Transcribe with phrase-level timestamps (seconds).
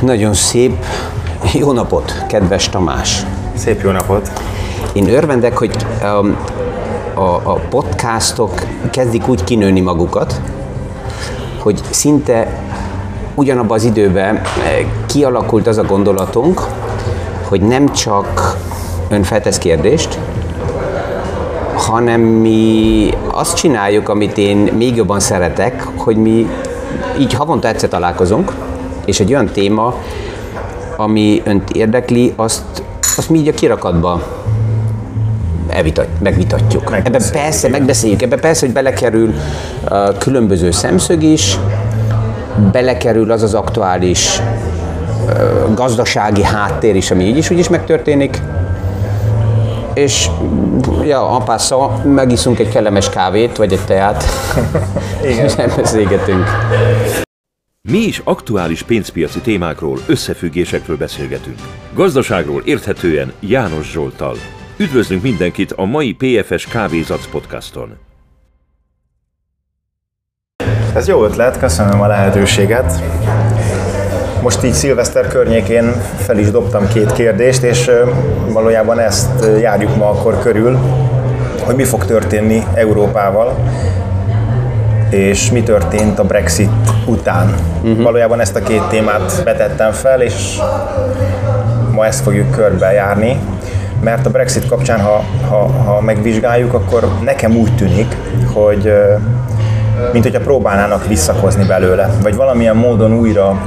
[0.00, 0.84] Nagyon szép.
[1.52, 3.26] Jó napot, kedves Tamás!
[3.54, 4.30] Szép jó napot!
[4.92, 6.36] Én örvendek, hogy um,
[7.14, 10.40] a, a podcastok kezdik úgy kinőni magukat,
[11.58, 12.62] hogy szinte
[13.34, 14.42] ugyanabban az időben eh,
[15.06, 16.66] kialakult az a gondolatunk,
[17.48, 18.56] hogy nem csak
[19.08, 20.18] ön feltesz kérdést,
[21.74, 26.46] hanem mi azt csináljuk, amit én még jobban szeretek, hogy mi
[27.18, 28.52] így havonta egyszer találkozunk,
[29.10, 29.94] és egy olyan téma,
[30.96, 32.82] ami önt érdekli, azt,
[33.16, 34.22] azt mi így a kirakatba
[35.68, 36.92] elvitat, megvitatjuk.
[37.04, 39.34] Ebben persze, megbeszéljük, ebben persze, hogy belekerül
[39.84, 41.58] a különböző szemszög is,
[42.72, 44.40] belekerül az az aktuális
[45.74, 48.42] gazdasági háttér is, ami így is úgy is megtörténik,
[49.94, 50.30] és
[51.04, 54.24] ja, apásza, megiszunk egy kellemes kávét, vagy egy teát,
[55.22, 55.44] Igen.
[55.48, 56.44] és beszélgetünk.
[57.88, 61.58] Mi is aktuális pénzpiaci témákról, összefüggésekről beszélgetünk.
[61.94, 64.36] Gazdaságról érthetően János Zsoltal.
[64.76, 67.98] Üdvözlünk mindenkit a mai PFS Kávézac podcaston.
[70.94, 73.02] Ez jó ötlet, köszönöm a lehetőséget.
[74.42, 77.90] Most így szilveszter környékén fel is dobtam két kérdést, és
[78.48, 80.78] valójában ezt járjuk ma akkor körül,
[81.64, 83.56] hogy mi fog történni Európával,
[85.10, 86.70] és mi történt a Brexit
[87.06, 87.54] után.
[87.82, 88.02] Uh-huh.
[88.02, 90.58] Valójában ezt a két témát betettem fel, és
[91.92, 93.40] ma ezt fogjuk körbejárni,
[94.00, 98.16] mert a Brexit kapcsán, ha, ha, ha megvizsgáljuk, akkor nekem úgy tűnik,
[98.52, 98.92] hogy
[100.12, 103.60] mint hogyha próbálnának visszakozni belőle, vagy valamilyen módon újra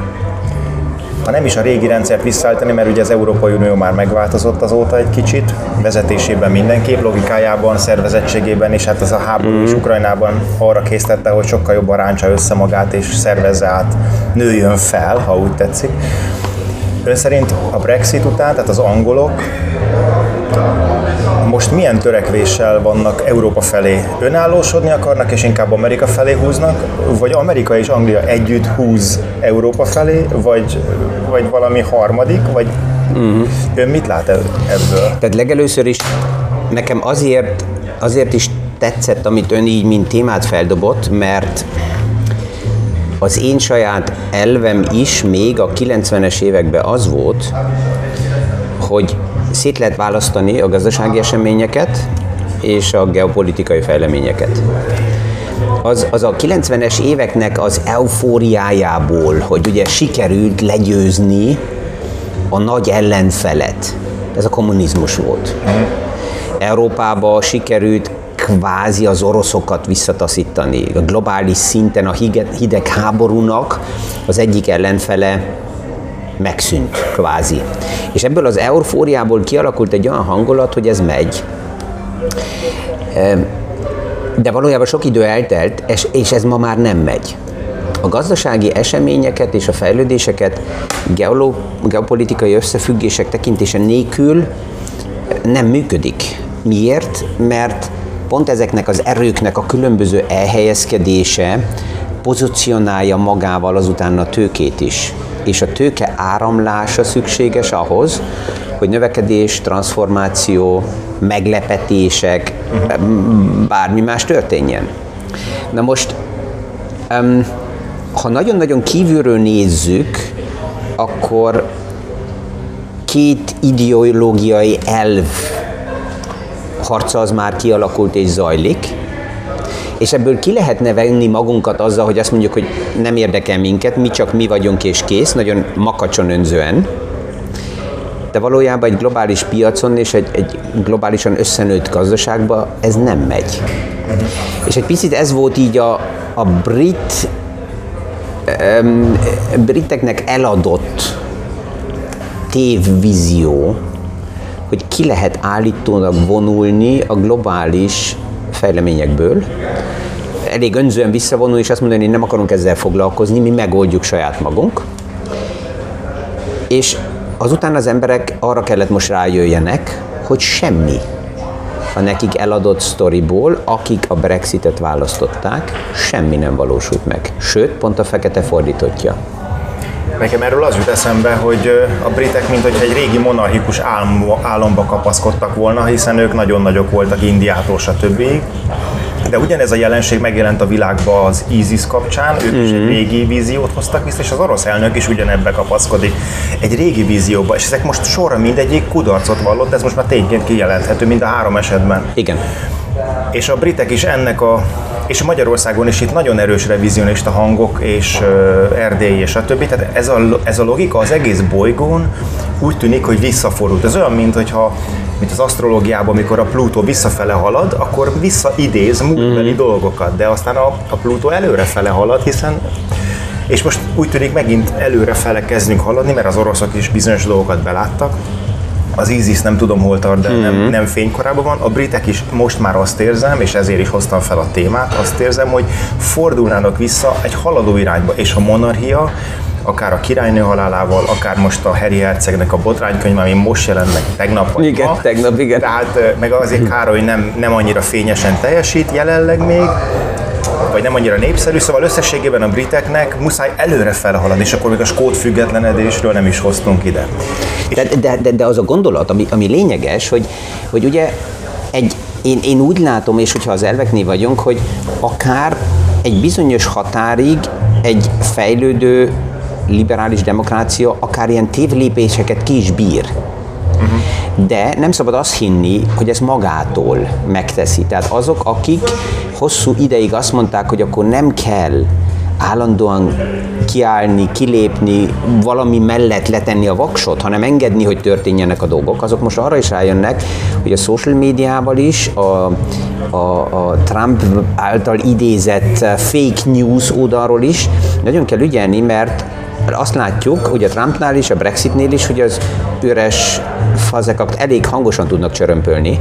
[1.25, 4.97] ha nem is a régi rendszert visszaállítani, mert ugye az Európai Unió már megváltozott azóta
[4.97, 9.77] egy kicsit, vezetésében mindenképp, logikájában, szervezettségében, és hát ez a háború is mm.
[9.77, 13.93] Ukrajnában arra késztette, hogy sokkal jobban ráncsa össze magát és szervezze át,
[14.33, 15.89] nőjön fel, ha úgy tetszik.
[17.03, 19.41] Ön szerint a Brexit után, tehát az angolok
[21.49, 24.03] most milyen törekvéssel vannak Európa felé?
[24.19, 26.83] Önállósodni akarnak, és inkább Amerika felé húznak?
[27.19, 30.25] Vagy Amerika és Anglia együtt húz Európa felé?
[30.31, 30.83] Vagy,
[31.29, 32.41] vagy valami harmadik?
[32.51, 32.67] Vagy
[33.09, 33.47] uh-huh.
[33.75, 35.17] ön mit lát ebből?
[35.19, 35.97] Tehát legelőször is
[36.69, 37.65] nekem azért,
[37.99, 41.65] azért is tetszett, amit ön így, mint témát feldobott, mert
[43.19, 47.53] az én saját elvem is még a 90-es években az volt,
[48.79, 49.15] hogy
[49.53, 52.07] szét lehet választani a gazdasági eseményeket
[52.61, 54.61] és a geopolitikai fejleményeket.
[55.81, 61.57] Az, az a 90-es éveknek az eufóriájából, hogy ugye sikerült legyőzni
[62.49, 63.97] a nagy ellenfelet.
[64.37, 65.55] Ez a kommunizmus volt.
[66.59, 70.85] Európába sikerült kvázi az oroszokat visszataszítani.
[70.95, 72.11] A globális szinten a
[72.57, 73.79] hideg háborúnak
[74.25, 75.61] az egyik ellenfele
[76.37, 77.61] megszűnt, kvázi.
[78.13, 81.43] És ebből az eufóriából kialakult egy olyan hangulat, hogy ez megy.
[84.35, 87.35] De valójában sok idő eltelt, és ez ma már nem megy.
[88.01, 90.61] A gazdasági eseményeket és a fejlődéseket
[91.87, 94.45] geopolitikai összefüggések tekintése nélkül
[95.43, 96.41] nem működik.
[96.61, 97.25] Miért?
[97.37, 97.91] Mert
[98.27, 101.67] pont ezeknek az erőknek a különböző elhelyezkedése
[102.21, 108.21] pozícionálja magával azután a tőkét is és a tőke áramlása szükséges ahhoz,
[108.77, 110.83] hogy növekedés, transformáció,
[111.19, 112.53] meglepetések,
[113.67, 114.87] bármi más történjen.
[115.71, 116.15] Na most,
[118.11, 120.17] ha nagyon-nagyon kívülről nézzük,
[120.95, 121.69] akkor
[123.05, 125.27] két ideológiai elv
[126.83, 128.87] harca az már kialakult és zajlik,
[130.03, 132.65] és ebből ki lehetne venni magunkat azzal, hogy azt mondjuk, hogy
[133.01, 136.87] nem érdekel minket, mi csak mi vagyunk és kész, nagyon makacson önzően,
[138.31, 143.61] de valójában egy globális piacon és egy, egy globálisan összenőtt gazdaságban ez nem megy.
[144.65, 145.93] És egy picit ez volt így a,
[146.33, 147.27] a brit
[148.81, 149.19] um,
[149.65, 151.17] briteknek eladott
[152.51, 153.75] tévvízió,
[154.67, 158.15] hogy ki lehet állítólag vonulni a globális
[158.63, 159.43] fejleményekből,
[160.51, 164.81] elég önzően visszavonulni, és azt mondani, hogy nem akarunk ezzel foglalkozni, mi megoldjuk saját magunk.
[166.67, 166.97] És
[167.37, 170.97] azután az emberek arra kellett most rájöjjenek, hogy semmi
[171.95, 177.33] a nekik eladott sztoriból, akik a Brexitet választották, semmi nem valósult meg.
[177.37, 179.15] Sőt, pont a fekete fordítottja.
[180.19, 184.83] Nekem erről az jut eszembe, hogy a britek, mint hogy egy régi monarchikus álom, álomba
[184.83, 188.23] kapaszkodtak volna, hiszen ők nagyon nagyok voltak Indiától, stb
[189.33, 192.63] de ugyanez a jelenség megjelent a világban az ISIS kapcsán, ők mm-hmm.
[192.63, 192.87] is egy mhm.
[192.87, 196.13] régi víziót hoztak vissza, és az orosz elnök is ugyanebbe kapaszkodik.
[196.59, 201.05] Egy régi vízióba, és ezek most sorra mindegyik kudarcot vallott, ez most már tényként kijelenthető
[201.05, 202.05] mind a három esetben.
[202.13, 202.37] Igen.
[203.31, 204.63] És a britek is ennek a
[205.07, 209.65] és Magyarországon is itt nagyon erős revizionista hangok, és uh, Erdély és a többi.
[209.65, 212.13] Tehát ez a, ez a logika az egész bolygón
[212.59, 213.83] úgy tűnik, hogy visszafordult.
[213.83, 214.75] Ez olyan, mint hogyha
[215.19, 219.55] mint az asztrológiában, amikor a Plutó visszafele halad, akkor visszaidéz múltbeli mm.
[219.55, 222.61] dolgokat, de aztán a, a Plutó előrefele halad, hiszen
[223.47, 228.13] és most úgy tűnik megint előrefele kezdünk haladni, mert az oroszok is bizonyos dolgokat beláttak,
[228.95, 230.41] az ISIS nem tudom hol tart, de mm-hmm.
[230.41, 230.69] nem, mhm.
[230.69, 231.57] nem fénykorában van.
[231.59, 235.19] A britek is most már azt érzem, és ezért is hoztam fel a témát, azt
[235.19, 235.65] érzem, hogy
[235.97, 239.11] fordulnának vissza egy haladó irányba, és a monarchia
[239.63, 244.01] akár a királynő halálával, akár most a Harry Hercegnek a botránykönyv, ami most jelent meg
[244.15, 244.99] tegnap vagy Igen, ma.
[245.01, 245.59] tegnap, igen.
[245.59, 249.69] Tehát meg azért Károly nem, nem annyira fényesen teljesít jelenleg még,
[250.71, 254.85] vagy nem annyira népszerű, szóval összességében a briteknek muszáj előre felhaladni, és akkor még a
[254.85, 257.07] skót függetlenedésről nem is hoztunk ide.
[257.73, 260.27] De, de, de, de az a gondolat, ami, ami lényeges, hogy,
[260.69, 261.13] hogy ugye
[261.71, 264.59] egy, én, én úgy látom, és hogyha az elveknél vagyunk, hogy
[264.99, 265.57] akár
[266.01, 267.39] egy bizonyos határig
[267.81, 269.11] egy fejlődő
[269.67, 273.05] liberális demokrácia akár ilyen tévlépéseket ki is bír.
[273.83, 274.45] Uh-huh.
[274.47, 276.97] De nem szabad azt hinni, hogy ez magától
[277.27, 277.85] megteszi.
[277.85, 278.89] Tehát azok, akik
[279.37, 281.85] hosszú ideig azt mondták, hogy akkor nem kell
[282.37, 283.15] állandóan
[283.65, 289.37] kiállni, kilépni, valami mellett letenni a vaksot, hanem engedni, hogy történjenek a dolgok, azok most
[289.37, 290.23] arra is rájönnek,
[290.61, 292.51] hogy a social médiával is, a,
[293.09, 294.23] a, a Trump
[294.55, 297.69] által idézett fake news oldalról is
[298.03, 299.25] nagyon kell ügyelni, mert
[299.71, 302.39] azt látjuk, hogy a Trumpnál is, a Brexitnél is, hogy az
[302.81, 303.41] üres
[303.93, 305.99] fazekak elég hangosan tudnak csörömpölni,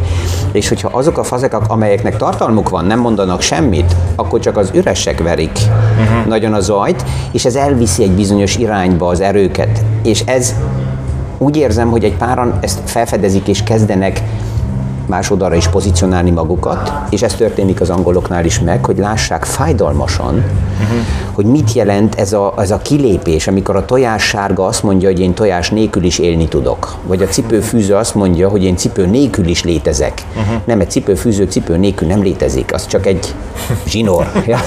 [0.52, 5.22] és hogyha azok a fazekak, amelyeknek tartalmuk van, nem mondanak semmit, akkor csak az üresek
[5.22, 6.26] verik uh-huh.
[6.26, 9.84] nagyon a zajt, és ez elviszi egy bizonyos irányba az erőket.
[10.02, 10.54] És ez
[11.38, 14.22] úgy érzem, hogy egy páran ezt felfedezik és kezdenek
[15.06, 20.34] más oldalra is pozícionálni magukat, és ez történik az angoloknál is meg, hogy lássák fájdalmasan,
[20.34, 20.98] uh-huh.
[21.32, 25.20] hogy mit jelent ez a, ez a kilépés, amikor a tojás sárga azt mondja, hogy
[25.20, 29.46] én tojás nélkül is élni tudok, vagy a cipőfűző azt mondja, hogy én cipő nélkül
[29.46, 30.22] is létezek.
[30.36, 30.60] Uh-huh.
[30.64, 33.34] Nem, egy cipőfűző cipő nélkül nem létezik, az csak egy
[33.86, 34.26] zsinór.
[34.46, 34.58] ja.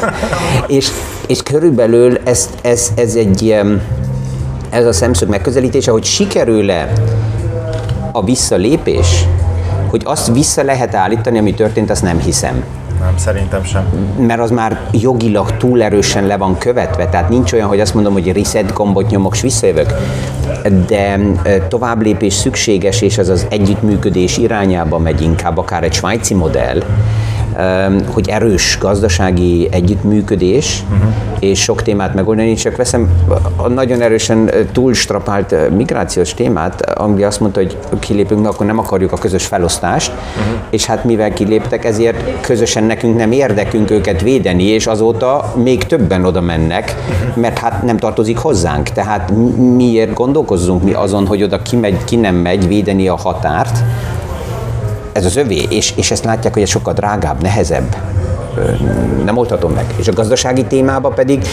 [0.67, 0.91] és,
[1.27, 3.55] és körülbelül ez, ez, ez egy
[4.69, 6.91] ez a szemszög megközelítése, hogy sikerül-e
[8.11, 9.25] a visszalépés,
[9.95, 12.63] hogy azt vissza lehet állítani, ami történt, azt nem hiszem.
[12.99, 13.83] Nem, szerintem sem.
[14.17, 18.13] Mert az már jogilag túl erősen le van követve, tehát nincs olyan, hogy azt mondom,
[18.13, 19.93] hogy reset gombot nyomok, és visszajövök.
[20.87, 21.19] De
[21.67, 26.83] tovább lépés szükséges, és az az együttműködés irányába megy inkább, akár egy svájci modell,
[28.07, 31.09] hogy erős gazdasági együttműködés, uh-huh.
[31.39, 33.09] és sok témát megoldani, csak veszem
[33.55, 39.17] a nagyon erősen túlstrapált migrációs témát, Anglia azt mondta, hogy kilépünk, akkor nem akarjuk a
[39.17, 40.53] közös felosztást, uh-huh.
[40.69, 46.25] és hát mivel kiléptek, ezért közösen nekünk nem érdekünk őket védeni, és azóta még többen
[46.25, 47.41] oda mennek, uh-huh.
[47.41, 48.89] mert hát nem tartozik hozzánk.
[48.89, 49.31] Tehát
[49.75, 53.83] miért gondolkozzunk mi azon, hogy oda ki megy, ki nem megy védeni a határt,
[55.15, 57.95] ez az övé, és, és ezt látják, hogy ez sokkal drágább, nehezebb,
[59.25, 59.85] nem oldhatom meg.
[59.95, 61.47] És a gazdasági témában pedig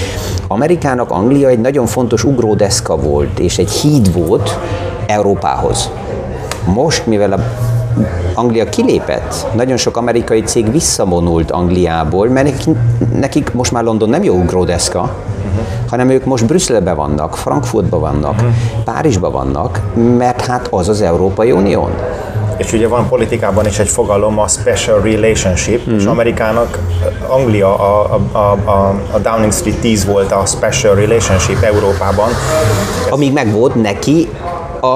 [0.47, 4.59] Amerikának Anglia egy nagyon fontos ugródeszka volt, és egy híd volt
[5.07, 5.91] Európához.
[6.65, 7.39] Most, mivel a
[8.35, 12.77] Anglia kilépett, nagyon sok amerikai cég visszavonult Angliából, mert nekik,
[13.15, 15.67] nekik most már London nem jó ugródeszka, uh-huh.
[15.89, 18.53] hanem ők most Brüsszelbe vannak, Frankfurtba vannak, uh-huh.
[18.85, 19.81] Párizsba vannak,
[20.19, 21.91] mert hát az az Európai Unión
[22.57, 25.99] és ugye van politikában is egy fogalom, a special relationship, mm-hmm.
[25.99, 26.79] és Amerikának,
[27.29, 32.29] Anglia, a, a, a, a Downing Street 10 volt a special relationship Európában.
[33.11, 34.29] Amíg meg volt neki
[34.81, 34.87] a,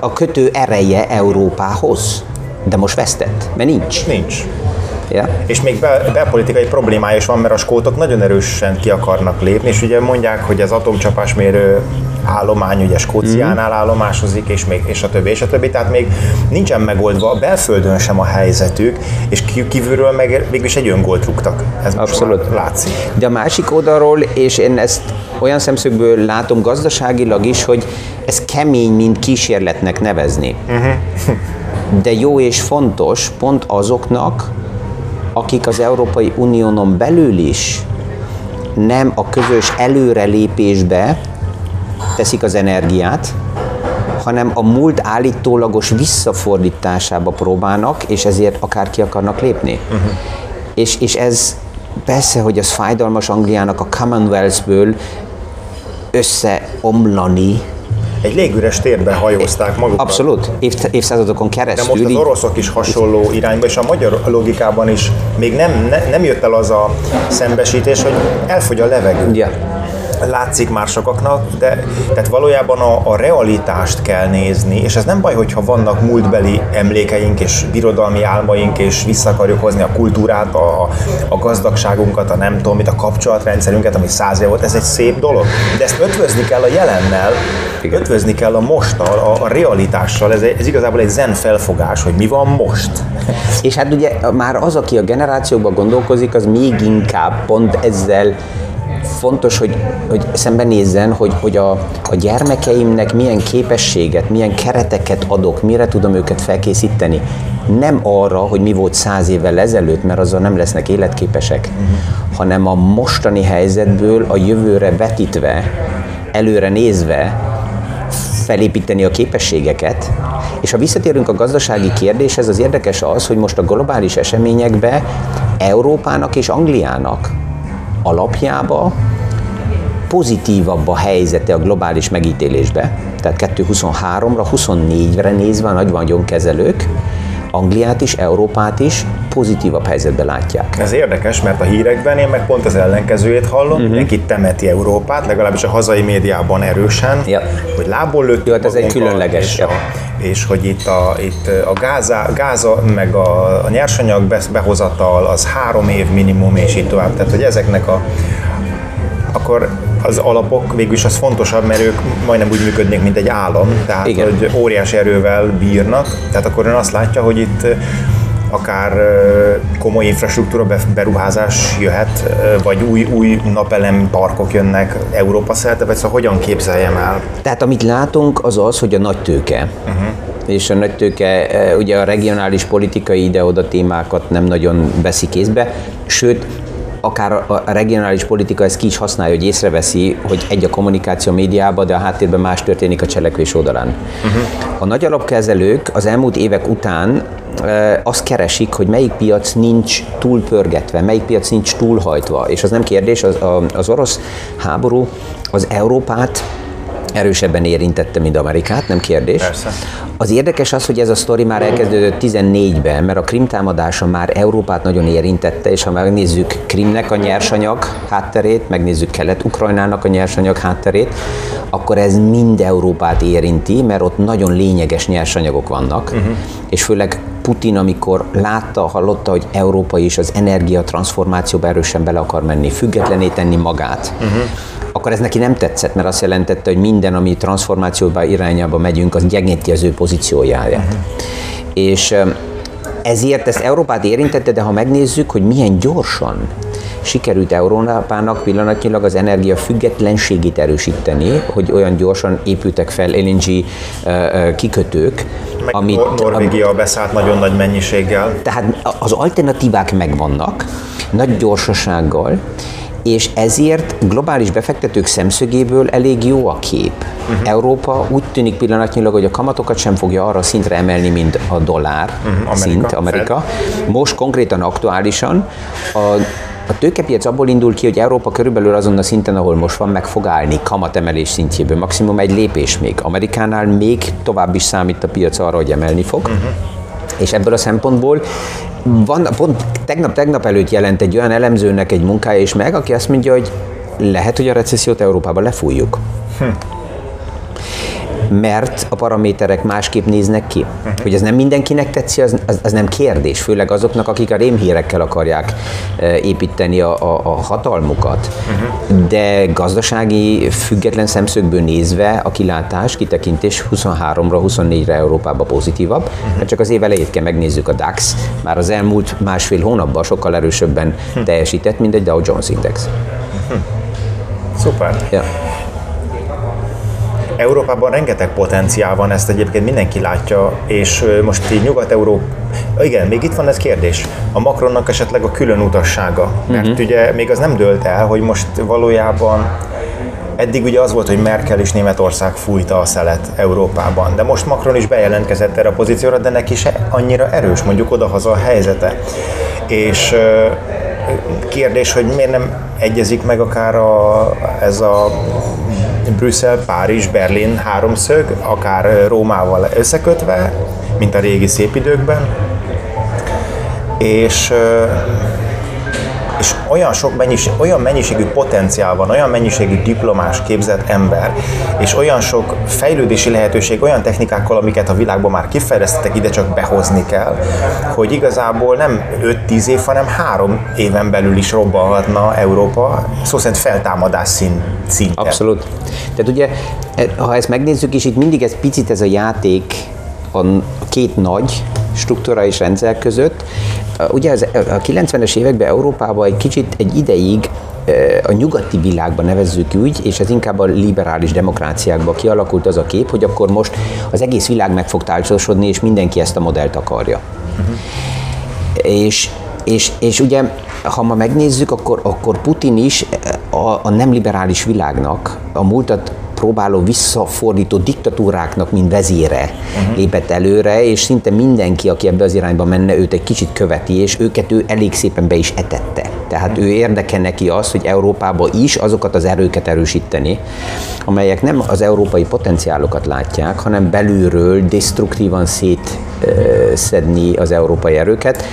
[0.00, 2.24] a kötő ereje Európához,
[2.64, 4.06] de most vesztett, mert nincs.
[4.06, 4.44] Nincs.
[5.10, 5.28] Yeah.
[5.46, 9.68] És még bel- belpolitikai problémája is van, mert a skótok nagyon erősen ki akarnak lépni,
[9.68, 11.82] és ugye mondják, hogy az atomcsapásmérő
[12.24, 13.72] állomány ugye Skóciánál mm.
[13.72, 16.12] állomásozik, és, még, és a többi, és a többi, tehát még
[16.50, 18.98] nincsen megoldva a belföldön sem a helyzetük,
[19.28, 21.62] és kívülről meg végülis egy öngolt rúgtak.
[21.84, 22.54] Ez Abszolút.
[22.54, 22.92] látszik.
[23.14, 25.02] De a másik oldalról, és én ezt
[25.38, 27.86] olyan szemszögből látom gazdaságilag is, hogy
[28.24, 30.54] ez kemény, mint kísérletnek nevezni.
[30.68, 30.92] Uh-huh.
[32.02, 34.50] De jó és fontos pont azoknak,
[35.38, 37.82] akik az Európai Uniónon belül is
[38.74, 41.20] nem a közös előrelépésbe
[42.16, 43.34] teszik az energiát,
[44.24, 49.80] hanem a múlt állítólagos visszafordításába próbálnak, és ezért akár ki akarnak lépni.
[49.86, 50.10] Uh-huh.
[50.74, 51.56] És, és ez
[52.04, 54.94] persze, hogy az fájdalmas Angliának a Commonwealth-ből
[56.10, 57.60] összeomlani,
[58.20, 60.00] egy légüres térben hajózták magukat.
[60.00, 61.94] Abszolút, Év, évszázadokon keresztül.
[61.94, 66.10] De most az oroszok is hasonló irányba, és a magyar logikában is még nem, ne,
[66.10, 66.94] nem jött el az a
[67.28, 68.12] szembesítés, hogy
[68.46, 69.34] elfogy a levegő.
[69.34, 69.77] Ja
[70.26, 75.34] látszik már sokaknak, de tehát valójában a, a realitást kell nézni, és ez nem baj,
[75.34, 80.88] hogyha vannak múltbeli emlékeink és birodalmi álmaink, és vissza akarjuk hozni a kultúrát, a,
[81.28, 85.44] a gazdagságunkat, a nem tudom mit, a kapcsolatrendszerünket, ami száz volt, ez egy szép dolog.
[85.78, 87.32] De ezt ötvözni kell a jelennel,
[87.82, 88.00] Igen.
[88.00, 92.26] ötvözni kell a most, a, a realitással, ez, ez igazából egy zen felfogás, hogy mi
[92.26, 92.90] van most.
[93.62, 98.34] És hát ugye már az, aki a generációkban gondolkozik, az még inkább pont ezzel
[99.02, 99.76] fontos, hogy,
[100.08, 101.70] hogy szembenézzen, hogy, hogy a,
[102.10, 107.20] a gyermekeimnek milyen képességet, milyen kereteket adok, mire tudom őket felkészíteni.
[107.78, 112.36] Nem arra, hogy mi volt száz évvel ezelőtt, mert azzal nem lesznek életképesek, uh-huh.
[112.36, 115.64] hanem a mostani helyzetből a jövőre vetítve,
[116.32, 117.40] előre nézve
[118.44, 120.10] felépíteni a képességeket.
[120.60, 125.04] És ha visszatérünk a gazdasági kérdéshez, az érdekes az, hogy most a globális eseményekbe
[125.58, 127.30] Európának és Angliának
[128.02, 128.92] alapjába
[130.08, 136.88] pozitívabb a helyzete a globális megítélésbe, tehát 2023-ra, 24-re nézve a nagy vagyonkezelők,
[137.50, 140.78] Angliát is, Európát is pozitívabb helyzetbe látják.
[140.78, 143.86] Ez érdekes, mert a hírekben én meg pont az ellenkezőjét hallom, uh-huh.
[143.86, 147.40] mindenki temeti Európát, legalábbis a hazai médiában erősen, ja.
[147.76, 148.46] hogy lából lőttük.
[148.46, 149.54] Jó, hát ez egy különleges.
[149.54, 149.68] És, a,
[150.18, 155.88] és hogy itt a, itt a gáza, gáza meg a, a nyersanyag behozatal az három
[155.88, 157.16] év minimum, és így tovább.
[157.16, 158.02] Tehát, hogy ezeknek a
[159.32, 159.68] akkor
[160.02, 164.24] az alapok végülis az fontosabb, mert ők majdnem úgy működnek, mint egy állam, tehát Igen.
[164.24, 167.66] hogy óriási erővel bírnak, tehát akkor ön azt látja, hogy itt
[168.50, 168.92] akár
[169.78, 176.38] komoly infrastruktúra beruházás jöhet, vagy új, új napelem parkok jönnek Európa szerte, vagy szóval hogyan
[176.38, 177.20] képzeljem el?
[177.42, 180.08] Tehát amit látunk, az az, hogy a nagy tőke, uh-huh
[180.48, 185.74] és a nagy tőke ugye a regionális politikai ide-oda témákat nem nagyon veszi kézbe,
[186.06, 186.46] sőt,
[187.00, 191.86] akár a regionális politika ezt ki is használja, hogy észreveszi, hogy egy a kommunikáció médiában,
[191.86, 193.86] de a háttérben más történik a cselekvés oldalán.
[193.86, 194.82] Uh-huh.
[194.82, 197.22] A nagy alapkezelők az elmúlt évek után
[198.02, 202.48] azt keresik, hogy melyik piac nincs túl pörgetve, melyik piac nincs túlhajtva.
[202.48, 203.38] És az nem kérdés, az,
[203.74, 204.20] az orosz
[204.56, 205.08] háború
[205.50, 206.42] az Európát
[207.12, 209.42] erősebben érintette, mint Amerikát, nem kérdés.
[209.42, 209.68] Persze.
[210.16, 214.30] Az érdekes az, hogy ez a sztori már elkezdődött 14-ben, mert a Krim támadása már
[214.34, 221.14] Európát nagyon érintette, és ha megnézzük Krimnek a nyersanyag hátterét, megnézzük Kelet-Ukrajnának a nyersanyag hátterét,
[221.70, 226.36] akkor ez mind Európát érinti, mert ott nagyon lényeges nyersanyagok vannak, uh-huh.
[226.68, 232.70] és főleg Putin, amikor látta, hallotta, hogy Európa is az energiatranszformációba erősen bele akar menni,
[232.70, 234.42] függetlené tenni magát, uh-huh
[234.92, 239.26] akkor ez neki nem tetszett, mert azt jelentette, hogy minden, ami transformációba irányába megyünk, az
[239.26, 240.70] gyengíti az ő pozícióját.
[240.70, 240.84] Uh-huh.
[241.74, 242.14] És
[243.02, 246.48] ezért ezt Európát érintette, de ha megnézzük, hogy milyen gyorsan
[247.08, 253.64] sikerült Európának pillanatnyilag az energia függetlenségét erősíteni, hogy olyan gyorsan épültek fel LNG
[254.56, 255.26] kikötők,
[255.64, 258.42] meg amit, Norvégia amit, beszállt nagyon nagy mennyiséggel.
[258.42, 260.64] Tehát az alternatívák megvannak,
[261.10, 262.38] nagy gyorsasággal,
[263.02, 267.04] és ezért globális befektetők szemszögéből elég jó a kép.
[267.30, 267.48] Uh-huh.
[267.48, 272.18] Európa úgy tűnik pillanatnyilag, hogy a kamatokat sem fogja arra szintre emelni, mint a dollár
[272.18, 272.40] uh-huh.
[272.40, 273.40] Amerika, szint, Amerika.
[273.40, 273.88] Fed.
[273.90, 275.48] Most konkrétan aktuálisan
[275.94, 275.98] a
[276.68, 280.06] a tőkepiac abból indul ki, hogy Európa körülbelül azon a szinten, ahol most van, meg
[280.06, 281.78] fog állni kamatemelés szintjéből.
[281.78, 282.94] Maximum egy lépés még.
[283.02, 286.20] Amerikánál még tovább is számít a piac arra, hogy emelni fog.
[286.20, 286.50] Uh-huh.
[287.18, 288.22] És ebből a szempontból
[288.82, 293.32] van, pont tegnap-tegnap előtt jelent egy olyan elemzőnek egy munkája is meg, aki azt mondja,
[293.32, 293.50] hogy
[293.98, 295.98] lehet, hogy a recessziót Európában lefújjuk.
[296.38, 296.77] Hm
[298.28, 300.60] mert a paraméterek másképp néznek ki.
[300.60, 300.98] Uh-huh.
[301.02, 305.00] Hogy ez nem mindenkinek tetszik, az, az, az nem kérdés, főleg azoknak, akik a rémhírekkel
[305.00, 305.52] akarják
[305.96, 308.28] e, építeni a, a, a hatalmukat.
[308.48, 309.06] Uh-huh.
[309.08, 316.70] De gazdasági független szemszögből nézve a kilátás, kitekintés 23-ra, 24-re Európában pozitívabb, mert csak az
[316.70, 320.94] év elejét kell megnézzük a DAX, már az elmúlt másfél hónapban sokkal erősebben
[321.24, 322.88] teljesített, mint egy Dow Jones Index.
[324.56, 325.08] Szuper.
[325.10, 325.22] Ja.
[327.38, 332.24] Európában rengeteg potenciál van, ezt egyébként mindenki látja, és most így Nyugat-Európa,
[332.80, 334.06] igen, még itt van ez kérdés.
[334.32, 336.84] A Macronnak esetleg a külön utassága, mert uh-huh.
[336.84, 339.46] ugye még az nem dőlt el, hogy most valójában
[340.36, 344.76] Eddig ugye az volt, hogy Merkel és Németország fújta a szelet Európában, de most Macron
[344.76, 349.00] is bejelentkezett erre a pozícióra, de neki se annyira erős mondjuk odahaza a helyzete.
[349.66, 350.14] És
[351.48, 354.30] kérdés, hogy miért nem egyezik meg akár a,
[354.60, 355.10] ez a
[356.16, 360.52] Brüsszel, Párizs, Berlin háromszög, akár Rómával összekötve,
[360.98, 362.26] mint a régi szép időkben.
[363.98, 364.52] És
[366.38, 371.32] és olyan sok mennyiség, olyan mennyiségű potenciál van, olyan mennyiségű diplomás képzett ember,
[371.78, 377.04] és olyan sok fejlődési lehetőség, olyan technikákkal, amiket a világban már kifejlesztettek, ide csak behozni
[377.06, 377.36] kell,
[377.94, 379.02] hogy igazából nem
[379.48, 385.24] 5-10 év, hanem három éven belül is robbanhatna Európa, szó szerint feltámadás szín, szinten.
[385.24, 385.66] Abszolút.
[386.16, 386.48] Tehát ugye,
[387.16, 389.74] ha ezt megnézzük, és itt mindig ez picit ez a játék
[390.32, 390.40] a
[390.88, 391.62] két nagy
[391.98, 393.44] struktúrális rendszer között,
[394.10, 397.50] Ugye az, a 90-es években Európában egy kicsit egy ideig
[398.26, 403.10] a nyugati világban nevezzük úgy, és ez inkább a liberális demokráciákban kialakult az a kép,
[403.10, 403.76] hogy akkor most
[404.10, 407.20] az egész világ meg fog tálcsosodni, és mindenki ezt a modellt akarja.
[407.50, 407.76] Uh-huh.
[408.74, 409.30] És,
[409.64, 410.42] és, és ugye,
[410.82, 413.04] ha ma megnézzük, akkor, akkor Putin is
[413.50, 419.96] a, a nem liberális világnak a múltat próbáló visszafordító diktatúráknak, mint vezére uh-huh.
[419.96, 424.20] lépett előre, és szinte mindenki, aki ebbe az irányba menne, őt egy kicsit követi, és
[424.20, 426.10] őket ő elég szépen be is etette.
[426.28, 426.64] Tehát uh-huh.
[426.64, 430.38] ő érdeke neki az, hogy Európába is azokat az erőket erősíteni,
[431.04, 438.44] amelyek nem az európai potenciálokat látják, hanem belülről destruktívan szétszedni az európai erőket.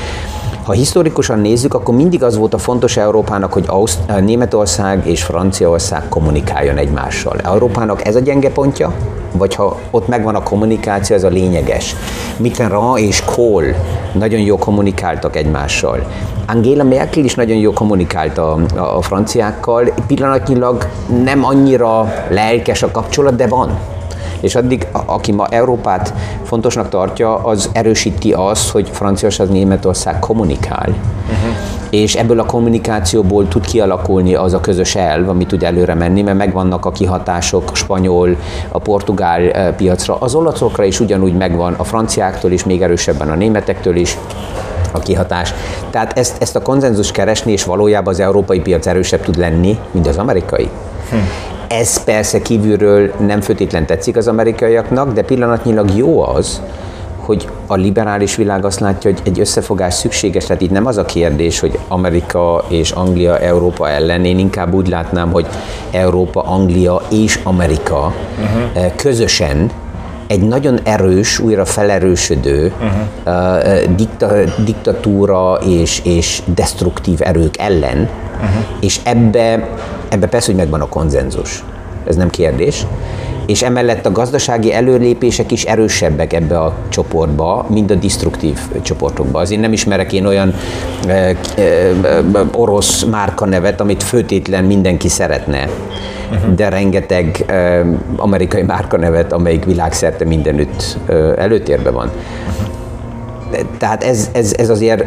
[0.65, 5.23] Ha historikusan nézzük, akkor mindig az volt a fontos Európának, hogy Auszt- eh, Németország és
[5.23, 7.37] Franciaország kommunikáljon egymással.
[7.43, 8.93] Európának ez a gyenge pontja,
[9.31, 11.95] vagy ha ott megvan a kommunikáció, ez a lényeges.
[12.37, 13.65] Mitterrand és Kohl
[14.13, 16.07] nagyon jó kommunikáltak egymással.
[16.47, 20.87] Angela Merkel is nagyon jó kommunikált a, a, a franciákkal, pillanatnyilag
[21.23, 23.79] nem annyira lelkes a kapcsolat, de van
[24.39, 26.13] és addig, a, aki ma Európát
[26.43, 30.87] fontosnak tartja, az erősíti azt, hogy Franciaország, Németország kommunikál.
[30.89, 31.55] Uh-huh.
[31.89, 36.37] És ebből a kommunikációból tud kialakulni az a közös elv, ami tud előre menni, mert
[36.37, 38.37] megvannak a kihatások spanyol,
[38.71, 43.35] a portugál eh, piacra, az olaszokra is ugyanúgy megvan, a franciáktól is, még erősebben a
[43.35, 44.17] németektől is
[44.91, 45.53] a kihatás.
[45.89, 50.07] Tehát ezt, ezt a konzenzus keresni, és valójában az európai piac erősebb tud lenni, mint
[50.07, 50.69] az amerikai.
[51.09, 51.15] Hm.
[51.67, 56.61] Ez persze kívülről nem főtétlen tetszik az amerikaiaknak, de pillanatnyilag jó az,
[57.25, 61.05] hogy a liberális világ azt látja, hogy egy összefogás szükséges, tehát itt nem az a
[61.05, 65.47] kérdés, hogy Amerika és Anglia Európa ellen, én inkább úgy látnám, hogy
[65.91, 68.95] Európa, Anglia és Amerika uh-huh.
[68.95, 69.71] közösen
[70.27, 73.45] egy nagyon erős, újra felerősödő uh-huh.
[73.85, 74.31] uh, dikta,
[74.65, 78.63] diktatúra és, és destruktív erők ellen, uh-huh.
[78.79, 79.69] és ebbe,
[80.09, 81.63] ebbe persze, hogy megvan a konzenzus.
[82.07, 82.85] Ez nem kérdés.
[83.45, 89.39] És emellett a gazdasági előlépések is erősebbek ebbe a csoportba, mint a destruktív csoportokba.
[89.39, 90.53] Azért nem ismerek én olyan
[91.07, 91.35] e, e,
[92.53, 95.69] orosz márkanevet, amit főtétlen mindenki szeretne
[96.31, 96.55] uh-huh.
[96.55, 102.11] de rengeteg uh, amerikai márkanevet, amelyik világszerte mindenütt uh, előtérben van.
[103.77, 105.05] Tehát ez, ez, ez azért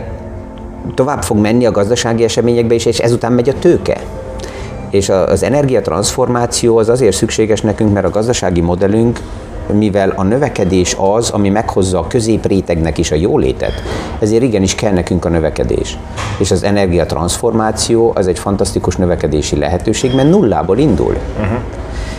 [0.94, 3.96] tovább fog menni a gazdasági eseményekbe is, és ezután megy a tőke.
[4.90, 9.20] És az energiatranszformáció az azért szükséges nekünk, mert a gazdasági modellünk
[9.72, 13.82] mivel a növekedés az, ami meghozza a középrétegnek is a jólétet,
[14.18, 15.98] ezért igenis kell nekünk a növekedés.
[16.38, 21.16] És az energiatranszformáció az egy fantasztikus növekedési lehetőség, mert nullából indul.
[21.40, 21.58] Uh-huh.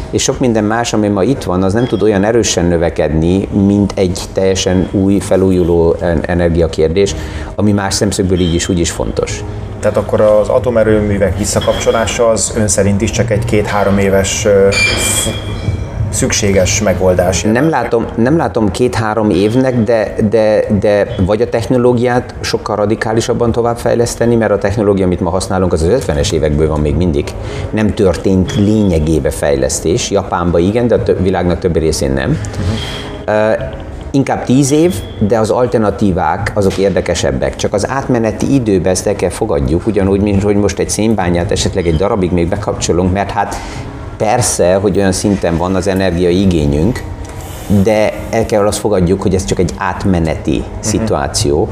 [0.10, 3.92] És sok minden más, ami ma itt van, az nem tud olyan erősen növekedni, mint
[3.96, 7.16] egy teljesen új, felújuló energiakérdés,
[7.56, 9.44] ami más szemszögből így is úgy is fontos.
[9.80, 14.48] Tehát akkor az atomerőművek visszakapcsolása az ön szerint is csak egy két-három éves
[16.10, 17.42] szükséges megoldás.
[17.42, 24.36] Nem látom, nem látom két-három évnek, de, de, de vagy a technológiát sokkal radikálisabban továbbfejleszteni,
[24.36, 27.34] mert a technológia, amit ma használunk, az az 50-es évekből van még mindig.
[27.70, 30.12] Nem történt lényegébe fejlesztés.
[30.12, 32.40] Japánban igen, de a világnak többi részén nem.
[32.60, 33.52] Uh-huh.
[33.52, 37.56] Uh, inkább tíz év, de az alternatívák azok érdekesebbek.
[37.56, 41.88] Csak az átmeneti időben ezt el kell fogadjuk, ugyanúgy, mint hogy most egy szénbányát esetleg
[41.88, 43.56] egy darabig még bekapcsolunk, mert hát
[44.20, 45.90] Persze, hogy olyan szinten van az
[46.30, 47.04] igényünk,
[47.84, 50.74] de el kell azt fogadjuk, hogy ez csak egy átmeneti uh-huh.
[50.80, 51.70] szituáció,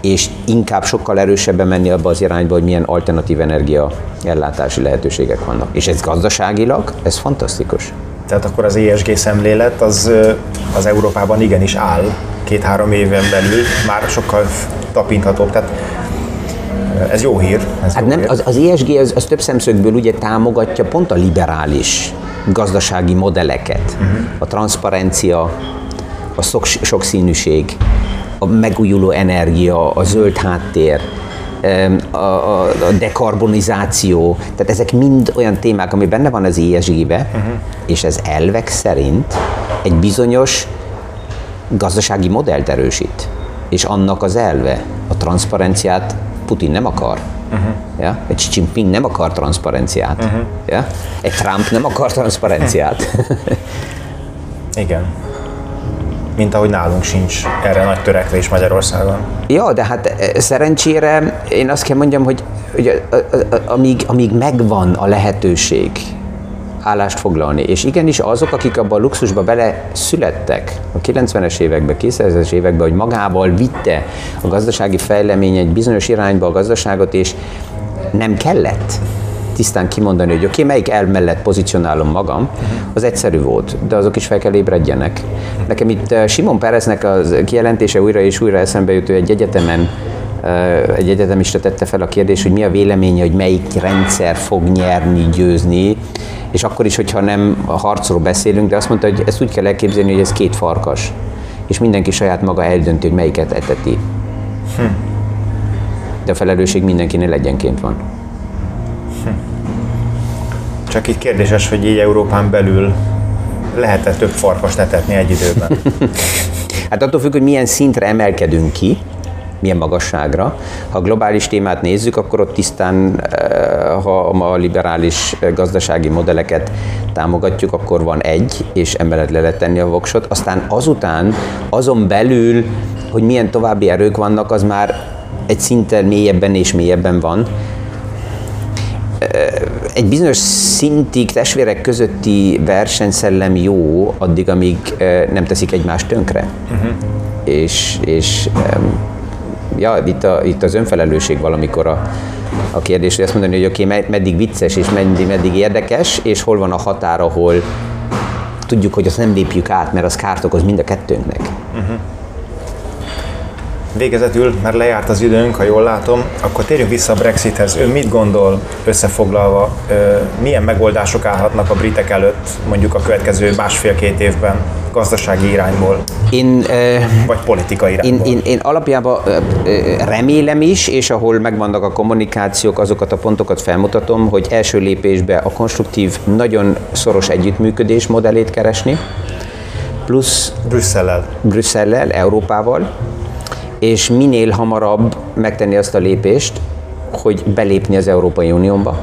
[0.00, 3.90] és inkább sokkal erősebben menni abba az irányba, hogy milyen alternatív energia
[4.24, 5.68] ellátási lehetőségek vannak.
[5.72, 7.92] És ez gazdaságilag, ez fantasztikus.
[8.26, 10.10] Tehát akkor az ESG szemlélet az,
[10.76, 12.04] az Európában igenis áll
[12.44, 14.46] két-három éven belül, már sokkal
[14.92, 15.50] tapinthatóbb.
[15.50, 15.70] Tehát
[17.10, 17.60] ez jó hír.
[17.84, 18.30] Ez hát jó nem, hír.
[18.30, 22.12] Az, az ESG az, az több szemszögből ugye támogatja pont a liberális
[22.52, 23.96] gazdasági modelleket.
[24.00, 24.26] Uh-huh.
[24.38, 25.50] A transzparencia,
[26.34, 27.76] a sok, sokszínűség,
[28.38, 31.00] a, a megújuló energia, a zöld háttér,
[32.10, 37.52] a, a, a dekarbonizáció, tehát ezek mind olyan témák, ami benne van az ESG-be, uh-huh.
[37.86, 39.34] és ez elvek szerint
[39.82, 40.66] egy bizonyos
[41.68, 43.28] gazdasági modellt erősít.
[43.68, 46.14] És annak az elve, a transzparenciát
[46.46, 47.18] Putin nem akar.
[47.52, 47.74] Uh-huh.
[48.00, 48.18] Ja?
[48.28, 50.24] Egy Xi Jinping nem akar transzparenciát.
[50.24, 50.40] Uh-huh.
[50.66, 50.86] Ja?
[51.20, 53.26] Egy Trump nem akar transzparenciát.
[54.74, 55.24] Igen
[56.36, 59.16] mint ahogy nálunk sincs erre nagy törekvés Magyarországon.
[59.46, 62.42] Ja, de hát e, szerencsére én azt kell mondjam, hogy,
[62.74, 63.02] hogy
[63.64, 65.90] amíg, amíg megvan a lehetőség
[66.82, 72.52] állást foglalni, és igenis azok, akik abban a luxusba bele születtek a 90-es években, 2000-es
[72.52, 74.06] években, hogy magával vitte
[74.40, 77.34] a gazdasági fejlemény egy bizonyos irányba a gazdaságot, és
[78.10, 78.92] nem kellett
[79.54, 82.48] tisztán kimondani, hogy oké, okay, melyik el mellett pozícionálom magam,
[82.92, 85.20] az egyszerű volt, de azok is fel kell ébredjenek.
[85.68, 89.88] Nekem itt eh, Simon Pereznek az kijelentése újra és újra eszembe jut, egy egyetemen
[90.40, 94.62] eh, egy egyetemista tette fel a kérdést, hogy mi a véleménye, hogy melyik rendszer fog
[94.62, 95.96] nyerni, győzni,
[96.50, 99.66] és akkor is, hogyha nem a harcról beszélünk, de azt mondta, hogy ezt úgy kell
[99.66, 101.12] elképzelni, hogy ez két farkas,
[101.66, 103.98] és mindenki saját maga eldönti, hogy melyiket eteti.
[104.76, 104.82] Hm.
[106.24, 107.96] De a felelősség mindenkinél egyenként van.
[110.94, 112.92] Csak itt kérdéses, hogy így Európán belül
[113.76, 115.78] lehet-e több farkast etetni egy időben?
[116.90, 118.98] hát attól függ, hogy milyen szintre emelkedünk ki,
[119.58, 120.58] milyen magasságra.
[120.90, 126.70] Ha globális témát nézzük, akkor ott tisztán, eh, ha a liberális gazdasági modelleket
[127.12, 130.26] támogatjuk, akkor van egy, és emellett le lehet tenni a voksot.
[130.28, 131.34] Aztán azután,
[131.68, 132.64] azon belül,
[133.10, 134.94] hogy milyen további erők vannak, az már
[135.46, 137.46] egy szinten mélyebben és mélyebben van
[139.94, 144.76] egy bizonyos szintig testvérek közötti versenyszellem jó, addig, amíg
[145.32, 146.48] nem teszik egymást tönkre.
[146.72, 146.90] Uh-huh.
[147.44, 148.48] És, és
[149.76, 152.10] ja, itt, a, itt az önfelelősség valamikor a,
[152.70, 156.42] a kérdés, hogy azt mondani, hogy oké, okay, meddig vicces és meddig, meddig érdekes, és
[156.42, 157.54] hol van a határ, ahol
[158.66, 161.40] tudjuk, hogy azt nem lépjük át, mert az kárt okoz mind a kettőnknek.
[161.40, 161.83] Uh-huh.
[163.96, 167.76] Végezetül, mert lejárt az időnk, ha jól látom, akkor térjünk vissza a Brexithez.
[167.76, 169.76] Ön mit gondol összefoglalva,
[170.42, 174.56] milyen megoldások állhatnak a britek előtt mondjuk a következő másfél-két évben
[174.92, 176.02] gazdasági irányból?
[176.30, 176.64] Én,
[177.26, 178.26] vagy politikai irányból?
[178.26, 179.20] Én, én, én alapjában
[180.04, 185.50] remélem is, és ahol megvannak a kommunikációk, azokat a pontokat felmutatom, hogy első lépésben a
[185.50, 188.98] konstruktív, nagyon szoros együttműködés modellét keresni,
[190.04, 191.26] plusz Brüsszellel.
[191.40, 192.90] Brüsszellel, Európával,
[193.90, 196.60] és minél hamarabb megtenni azt a lépést,
[197.10, 199.02] hogy belépni az Európai Unióba.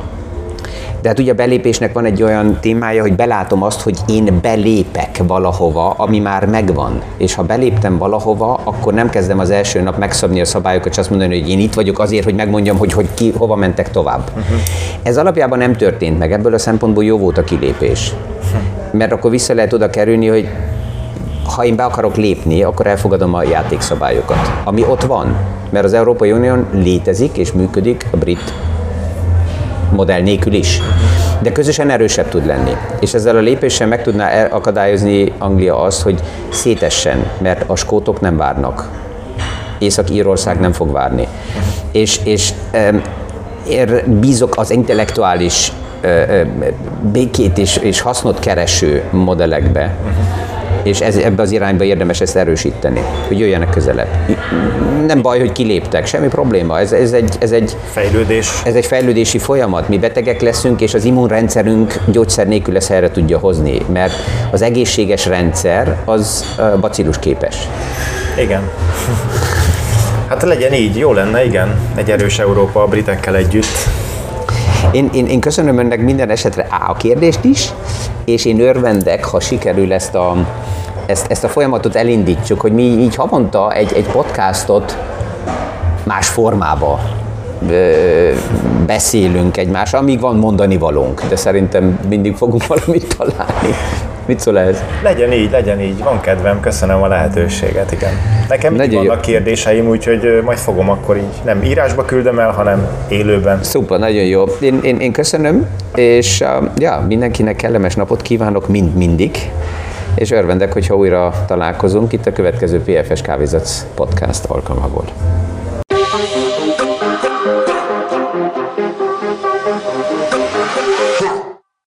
[1.01, 5.21] De hát ugye a belépésnek van egy olyan témája, hogy belátom azt, hogy én belépek
[5.27, 7.01] valahova, ami már megvan.
[7.17, 11.09] És ha beléptem valahova, akkor nem kezdem az első nap megszabni a szabályokat, és azt
[11.09, 14.29] mondani, hogy én itt vagyok azért, hogy megmondjam, hogy, hogy ki, hova mentek tovább.
[14.29, 14.59] Uh-huh.
[15.03, 18.13] Ez alapjában nem történt meg, ebből a szempontból jó volt a kilépés.
[18.91, 20.49] Mert akkor vissza lehet oda kerülni, hogy
[21.55, 25.35] ha én be akarok lépni, akkor elfogadom a játékszabályokat, ami ott van,
[25.69, 28.53] mert az Európai Unió létezik és működik a brit
[29.91, 30.81] modell nélkül is.
[31.41, 32.71] De közösen erősebb tud lenni.
[32.99, 38.37] És ezzel a lépéssel meg tudná akadályozni Anglia azt, hogy szétessen, mert a skótok nem
[38.37, 38.89] várnak.
[39.79, 41.27] Észak-Írország nem fog várni.
[41.91, 42.53] És, és
[43.67, 45.71] ér bízok az intellektuális
[47.11, 49.95] békét és, és hasznot kereső modellekbe,
[50.83, 54.07] és ez, ebbe az irányba érdemes ezt erősíteni, hogy jöjjenek közelebb.
[55.05, 58.61] Nem baj, hogy kiléptek, semmi probléma, ez, ez, egy, ez egy fejlődés.
[58.65, 59.89] Ez egy fejlődési folyamat.
[59.89, 64.13] Mi betegek leszünk, és az immunrendszerünk gyógyszer nélkül ezt helyre tudja hozni, mert
[64.51, 66.45] az egészséges rendszer az
[66.79, 67.55] bacillus képes.
[68.39, 68.61] Igen.
[70.27, 73.65] Hát legyen így, jó lenne, igen, egy erős Európa a britekkel együtt.
[74.91, 77.69] Én, én, én köszönöm önnek minden esetre A a kérdést is,
[78.25, 80.47] és én örvendek, ha sikerül ezt a,
[81.11, 84.97] ezt, ezt a folyamatot elindítsuk, hogy mi így havonta egy, egy podcastot
[86.03, 86.99] más formába
[88.85, 93.75] beszélünk egymásra, amíg van mondani valónk, de szerintem mindig fogunk valamit találni.
[94.25, 94.83] Mit szól ez?
[95.03, 96.03] Legyen így, legyen így.
[96.03, 98.11] Van kedvem, köszönöm a lehetőséget, igen.
[98.49, 99.33] Nekem mindig vannak jó.
[99.33, 103.63] kérdéseim, úgyhogy majd fogom akkor így nem írásba küldöm el, hanem élőben.
[103.63, 104.43] Szuper, nagyon jó.
[104.59, 106.43] Én, én, én köszönöm, és
[106.77, 109.51] ja, mindenkinek kellemes napot kívánok mind mindig,
[110.15, 115.05] és örvendek, hogyha újra találkozunk itt a következő PFS Kávézatsz podcast alkalmából.